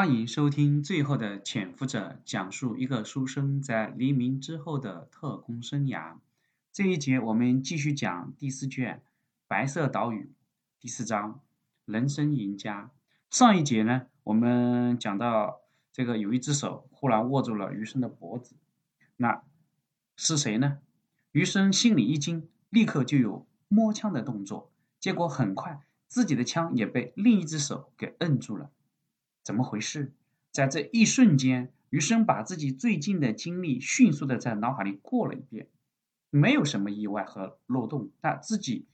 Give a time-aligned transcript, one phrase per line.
[0.00, 6.14] 欢迎收听《最后的潜伏者》，讲述一个书生在黎明之后的特工生涯。
[6.72, 8.96] 这一节我们继续讲第四卷
[9.46, 10.22] 《白色岛屿》
[10.80, 11.34] 第四章
[11.84, 12.90] 《人生赢家》。
[13.36, 15.60] 上一节呢，我们讲到
[15.92, 18.56] 这个有一只手忽然握住了余生的脖子，
[19.18, 19.42] 那
[20.16, 20.78] 是谁呢？
[21.32, 28.70] 余生心里一惊，立刻就有摸枪的动作，结果很快自己的枪也被另一只手给摁住了。
[29.42, 30.12] 怎么回事？
[30.52, 35.68] 在这一瞬间，余生把自己最近的经历迅速的在脑海里过了一遍，
[36.28, 38.10] 没有什么意外和漏洞。
[38.20, 38.86] 那自己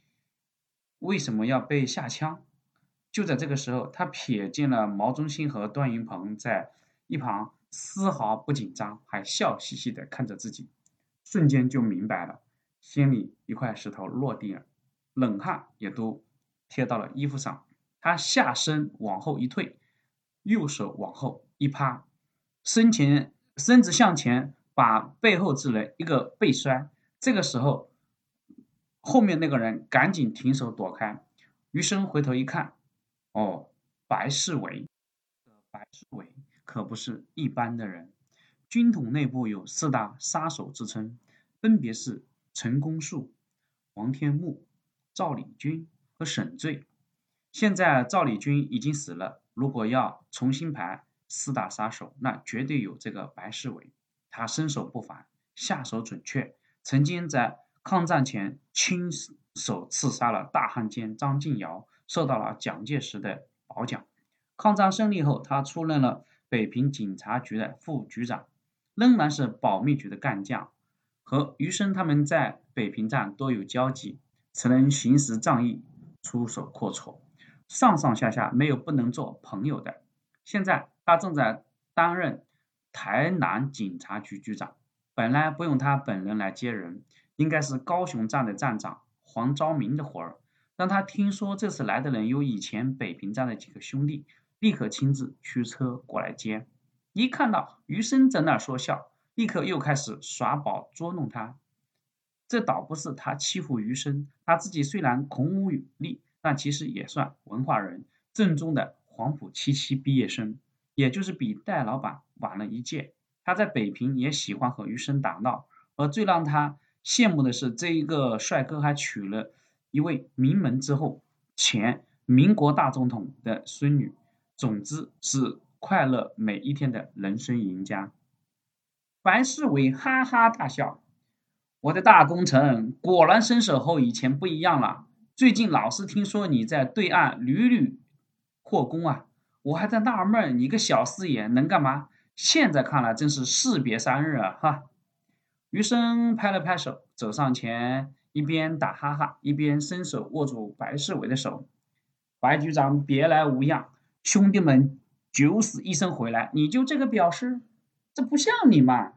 [0.99, 2.43] 为什么要被下枪？
[3.11, 6.73] 就在这个时候，他瞥见了毛中心和段云鹏在
[7.07, 10.69] 一旁，丝毫不紧张，还笑嘻嘻的看着自己，
[11.25, 12.41] 瞬间就明白了，
[12.81, 14.67] 心里一块石头落地了，
[15.15, 16.23] 冷汗也都
[16.69, 17.65] 贴到了衣服上。
[18.01, 19.79] 他下身往后一退。
[20.47, 22.05] 右手往后一趴，
[22.63, 26.89] 身前身子向前，把背后之人一个背摔。
[27.19, 27.91] 这个时候，
[29.01, 31.25] 后面那个人赶紧停手躲开。
[31.73, 32.75] 余生回头一看，
[33.33, 33.67] 哦，
[34.07, 34.87] 白世伟。
[35.73, 36.33] 白世伟
[36.65, 38.13] 可不是一般的人。
[38.69, 41.19] 军统内部有四大杀手之称，
[41.61, 43.33] 分别是陈公树、
[43.95, 44.65] 王天木、
[45.13, 46.85] 赵礼军和沈醉。
[47.51, 49.43] 现在赵礼军已经死了。
[49.57, 53.91] 如果要重新排四大杀手，那绝对有这个白世伟。
[54.31, 59.09] 他身手不凡，下手准确，曾经在抗战前亲
[59.55, 64.05] 手刺杀了大汉奸张敬尧，受到了蒋介石的褒奖。
[64.59, 68.45] 抗战胜利后，他出任了北平警察局的副局长，
[68.95, 70.71] 仍然是保密局的干将，
[71.23, 74.19] 和余生他们在北平站多有交集，
[74.53, 75.83] 此人行使仗义，
[76.21, 77.17] 出手阔绰。
[77.69, 80.03] 上上下下没有不能做朋友的。
[80.45, 81.65] 现在他正在
[81.95, 82.45] 担任
[82.93, 84.75] 台南警察局局长，
[85.15, 87.03] 本来不用他本人来接人，
[87.37, 90.37] 应该是高雄站的站长黄昭明的活儿。
[90.77, 94.27] 但他听说这次来的人有以前北平站的几个兄弟，
[94.59, 96.67] 立刻亲自驱车过来接。
[97.13, 101.57] 一看到余生在那儿说笑，立刻又开始耍宝捉弄他。
[102.47, 106.21] 这倒不是他欺负余生，他自己虽然孔武有力。
[106.47, 110.61] 但其实也算文化人，正宗的黄埔七期毕业生，
[110.95, 113.13] 也就是比戴老板晚了一届。
[113.43, 119.53] 他在北平也喜欢和余生打闹，而最让他羡慕的是，这一个帅哥还娶了
[119.91, 121.21] 一位名门之后、
[121.57, 124.15] 前民国大总统的孙女。
[124.55, 128.13] 总之是快乐每一天的人生赢家。
[129.21, 131.03] 白世伟哈哈大笑
[131.83, 135.06] ：“我的大功臣果然身手和以前不一样了。”
[135.37, 138.01] 最近老是听说你在对岸屡屡
[138.63, 139.27] 扩功啊，
[139.61, 142.09] 我还在纳闷你个小四眼能干嘛？
[142.35, 144.59] 现在看来真是士别三日啊！
[144.59, 144.85] 哈，
[145.69, 151.69] 余生拍了拍手，走上前，一边打哈哈，一边伸手握住白世伟的手。
[152.41, 153.91] 白局长别来无恙，
[154.23, 154.99] 兄弟们
[155.31, 157.61] 九死一生回来，你就这个表示？
[158.15, 159.13] 这不像你嘛！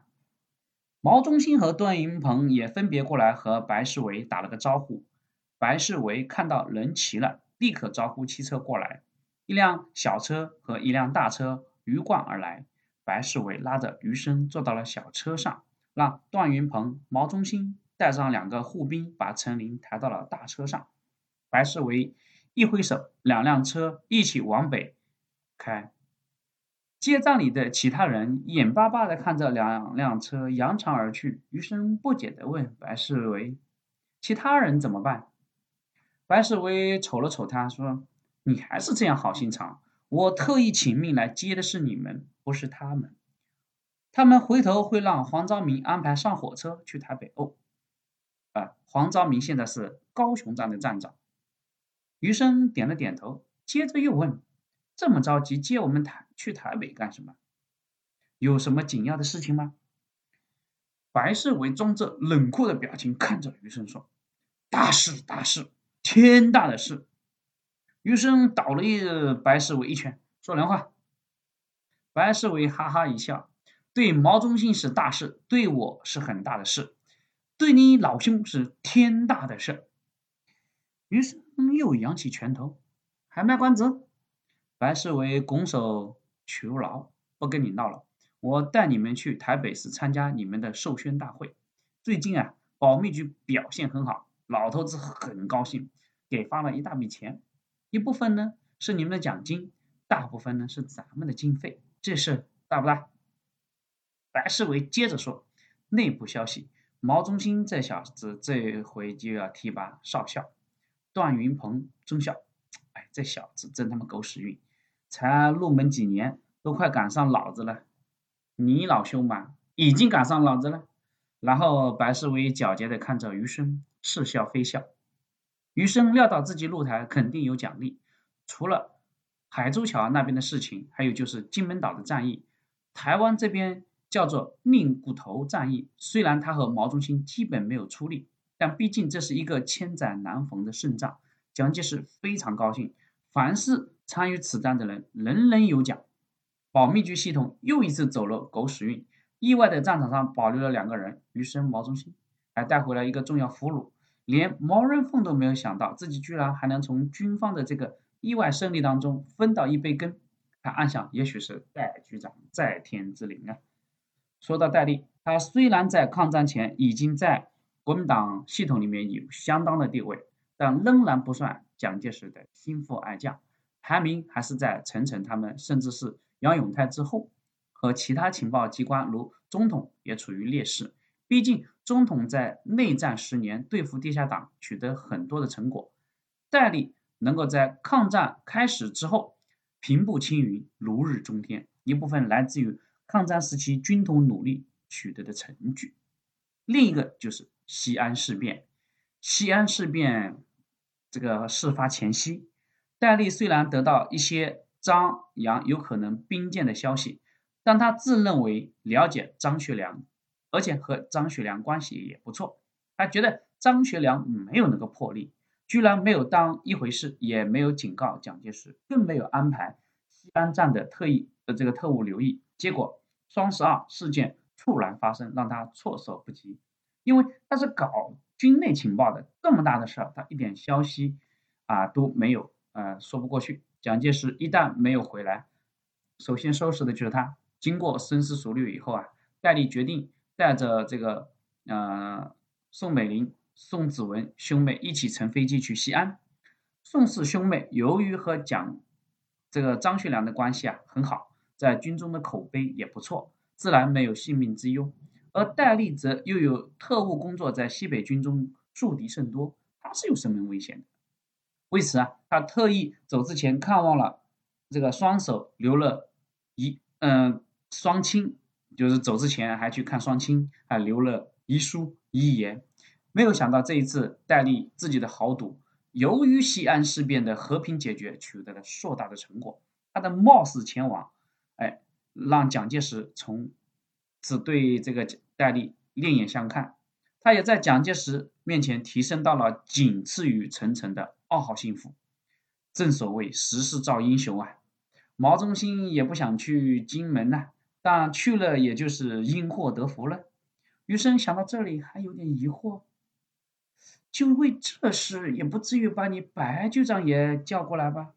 [1.00, 5.02] 毛中心和段云鹏也分别过来和白世伟打了个招呼。
[5.60, 9.02] 白世维看到人齐了，立刻招呼汽车过来。
[9.44, 12.64] 一辆小车和一辆大车鱼贯而来。
[13.04, 15.62] 白世维拉着余生坐到了小车上，
[15.92, 20.86] 让段云鹏、毛中兴带上两个护兵，把陈林抬到了大车上。
[21.50, 22.14] 白世伟
[22.54, 24.94] 一挥手，两辆车一起往北
[25.58, 25.92] 开。
[26.98, 31.42] 街站里的其他人眼巴巴地看着两辆车扬长而去。
[31.50, 33.58] 余生不解地问白世伟
[34.22, 35.26] ：“其他人怎么办？”
[36.30, 38.04] 白世伟瞅了瞅他，说
[38.44, 39.82] ：“你还是这样好心肠。
[40.08, 43.16] 我特意请命来接的是你们，不是他们。
[44.12, 47.32] 他们回头会让黄昭明安排上火车去台北。
[47.34, 47.54] 哦，
[48.52, 51.16] 啊，黄昭明现在是高雄站的站长。”
[52.20, 54.40] 余生点了点头，接着又问
[54.94, 57.34] ：“这么着急接我们台去台北干什么？
[58.38, 59.74] 有什么紧要的事情吗？”
[61.10, 64.08] 白世伟装着冷酷的表情看着余生说
[64.70, 65.66] ：“大事，大事。”
[66.02, 67.06] 天大的事！
[68.02, 69.00] 余生倒了一
[69.34, 70.88] 白世伟一拳，说人话。
[72.12, 73.50] 白世伟哈哈一笑，
[73.92, 76.94] 对毛中心是大事，对我是很大的事，
[77.56, 79.86] 对你老兄是天大的事。
[81.08, 81.42] 余生
[81.76, 82.80] 又扬起拳头，
[83.28, 84.00] 还卖关子？
[84.78, 88.04] 白世伟拱手求饶，不跟你闹了，
[88.40, 91.54] 我带你们去台北市参加你们的授宣大会。
[92.02, 94.29] 最近啊，保密局表现很好。
[94.50, 95.90] 老头子很高兴，
[96.28, 97.40] 给发了一大笔钱，
[97.90, 99.70] 一部分呢是你们的奖金，
[100.08, 103.06] 大部分呢是咱们的经费，这事大不大？
[104.32, 105.46] 白世维接着说，
[105.88, 106.68] 内部消息，
[106.98, 110.50] 毛中心这小子这回就要提拔少校，
[111.12, 112.34] 段云鹏中校。
[112.94, 114.58] 哎，这小子真他妈狗屎运，
[115.08, 117.84] 才入门几年，都快赶上老子了。
[118.56, 120.82] 你老兄嘛，已经赶上老子了。
[121.38, 124.84] 然后白世维狡黠的看着余生，似笑非笑。
[125.74, 127.98] 余生料到自己露台肯定有奖励，
[128.46, 128.96] 除了
[129.48, 132.42] 海珠桥那边的事情，还有就是金门岛的战役，
[132.92, 135.88] 台湾这边叫做宁骨头战役。
[135.96, 138.26] 虽然他和毛中心基本没有出力，
[138.58, 141.18] 但毕竟这是一个千载难逢的胜仗。
[141.52, 142.94] 蒋介石非常高兴，
[143.32, 145.98] 凡是参与此战的人，人人有奖。
[146.72, 149.04] 保密局系统又一次走了狗屎运，
[149.40, 152.14] 意外的战场上保留了两个人，余生、毛中心，
[152.60, 153.88] 还带回来一个重要俘虏。
[154.26, 160.14] 连毛人凤都没有想到，自己居然还能从军方的这个意外胜利当中分到一杯羹。
[160.62, 163.56] 他暗想，也许是戴局长在天之灵啊。
[164.40, 167.48] 说到戴笠，他虽然在抗战前已经在
[167.82, 170.26] 国民党系统里面有相当的地位。
[170.56, 173.40] 但仍然不算蒋介石的心腹爱将，
[173.80, 177.30] 排名还是在陈诚他们，甚至是杨永泰之后，
[177.72, 180.92] 和其他情报机关如中统也处于劣势。
[181.30, 185.92] 毕竟中统在内战十年对付地下党取得很多的成果，
[186.50, 189.36] 戴笠能够在抗战开始之后
[189.78, 195.94] 平步青云，如日中天，一部分来自于抗战时期军统努力取得的成绩，
[196.64, 198.64] 另一个就是西安事变。
[199.20, 200.42] 西安事变。
[201.12, 202.48] 这个事发前夕，
[202.98, 207.20] 戴笠虽然得到一些张杨有可能兵谏的消息，
[207.62, 210.04] 但他自认为了解张学良，
[210.50, 212.58] 而且和张学良关系也不错。
[212.96, 215.32] 他觉得张学良没有那个魄力，
[215.66, 222.40] 居然没有当一回事，也没有警告蒋介石，更没有安排西安站的特意的这个特务留意。
[222.58, 226.58] 结果双十二事件猝然发生，让他措手不及，
[227.04, 228.16] 因为他是搞。
[228.40, 231.18] 军内情报的这么大的事儿，他一点消息
[231.66, 233.62] 啊都没有，呃，说不过去。
[233.82, 235.44] 蒋介石一旦没有回来，
[236.18, 237.36] 首先收拾的就是他。
[237.58, 239.08] 经过深思熟虑以后啊，
[239.42, 241.28] 戴笠决定带着这个
[241.66, 242.34] 呃
[242.70, 246.18] 宋美龄、宋子文兄妹一起乘飞机去西安。
[246.82, 248.80] 宋氏兄妹由于和蒋
[249.50, 254.90] 这个张学良的关系啊很好，在军中的口碑也不错，自然没有性命之忧。
[255.32, 260.84] 而戴笠则又有特务工作，在西北军中树敌甚多，他是有生命危险的。
[261.68, 264.20] 为此啊，他特意走之前看望了
[264.70, 266.08] 这个双手留了
[266.54, 268.38] 一嗯双亲，
[268.80, 272.62] 就是走之前还去看双亲，还留了遗书遗言。
[273.12, 275.60] 没有想到这一次戴笠自己的豪赌，
[275.92, 279.60] 由于西安事变的和平解决取得了硕大的成果，
[279.92, 281.10] 他的冒死前往，
[281.56, 281.82] 哎，
[282.14, 283.50] 让蒋介石从。
[284.22, 285.06] 此对这个
[285.36, 286.76] 戴笠另眼相看，
[287.20, 291.92] 他也在蒋介石面前提升到了仅次于陈诚的二号心腹。
[292.72, 294.56] 正所谓时势造英雄啊，
[295.16, 297.48] 毛中心也不想去金门呐，
[297.82, 300.24] 但去了也就是因祸得福了。
[300.86, 302.82] 余生想到这里还有点疑惑，
[304.10, 308.14] 就为这事也不至于把你白局长也叫过来吧？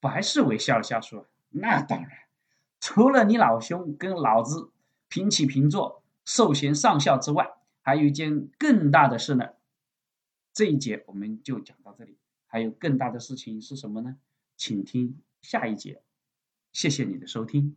[0.00, 2.10] 白世伟笑了笑说：“那当然。”
[2.78, 4.70] 除了你老兄跟老子
[5.08, 9.48] 平起平坐、授衔上校之外，还有一件更大的事呢。
[10.52, 14.18] 这一节我们就讲到这里，还有更大的事情是什么呢？
[14.56, 16.02] 请听下一节。
[16.76, 17.74] 谢谢你的收听。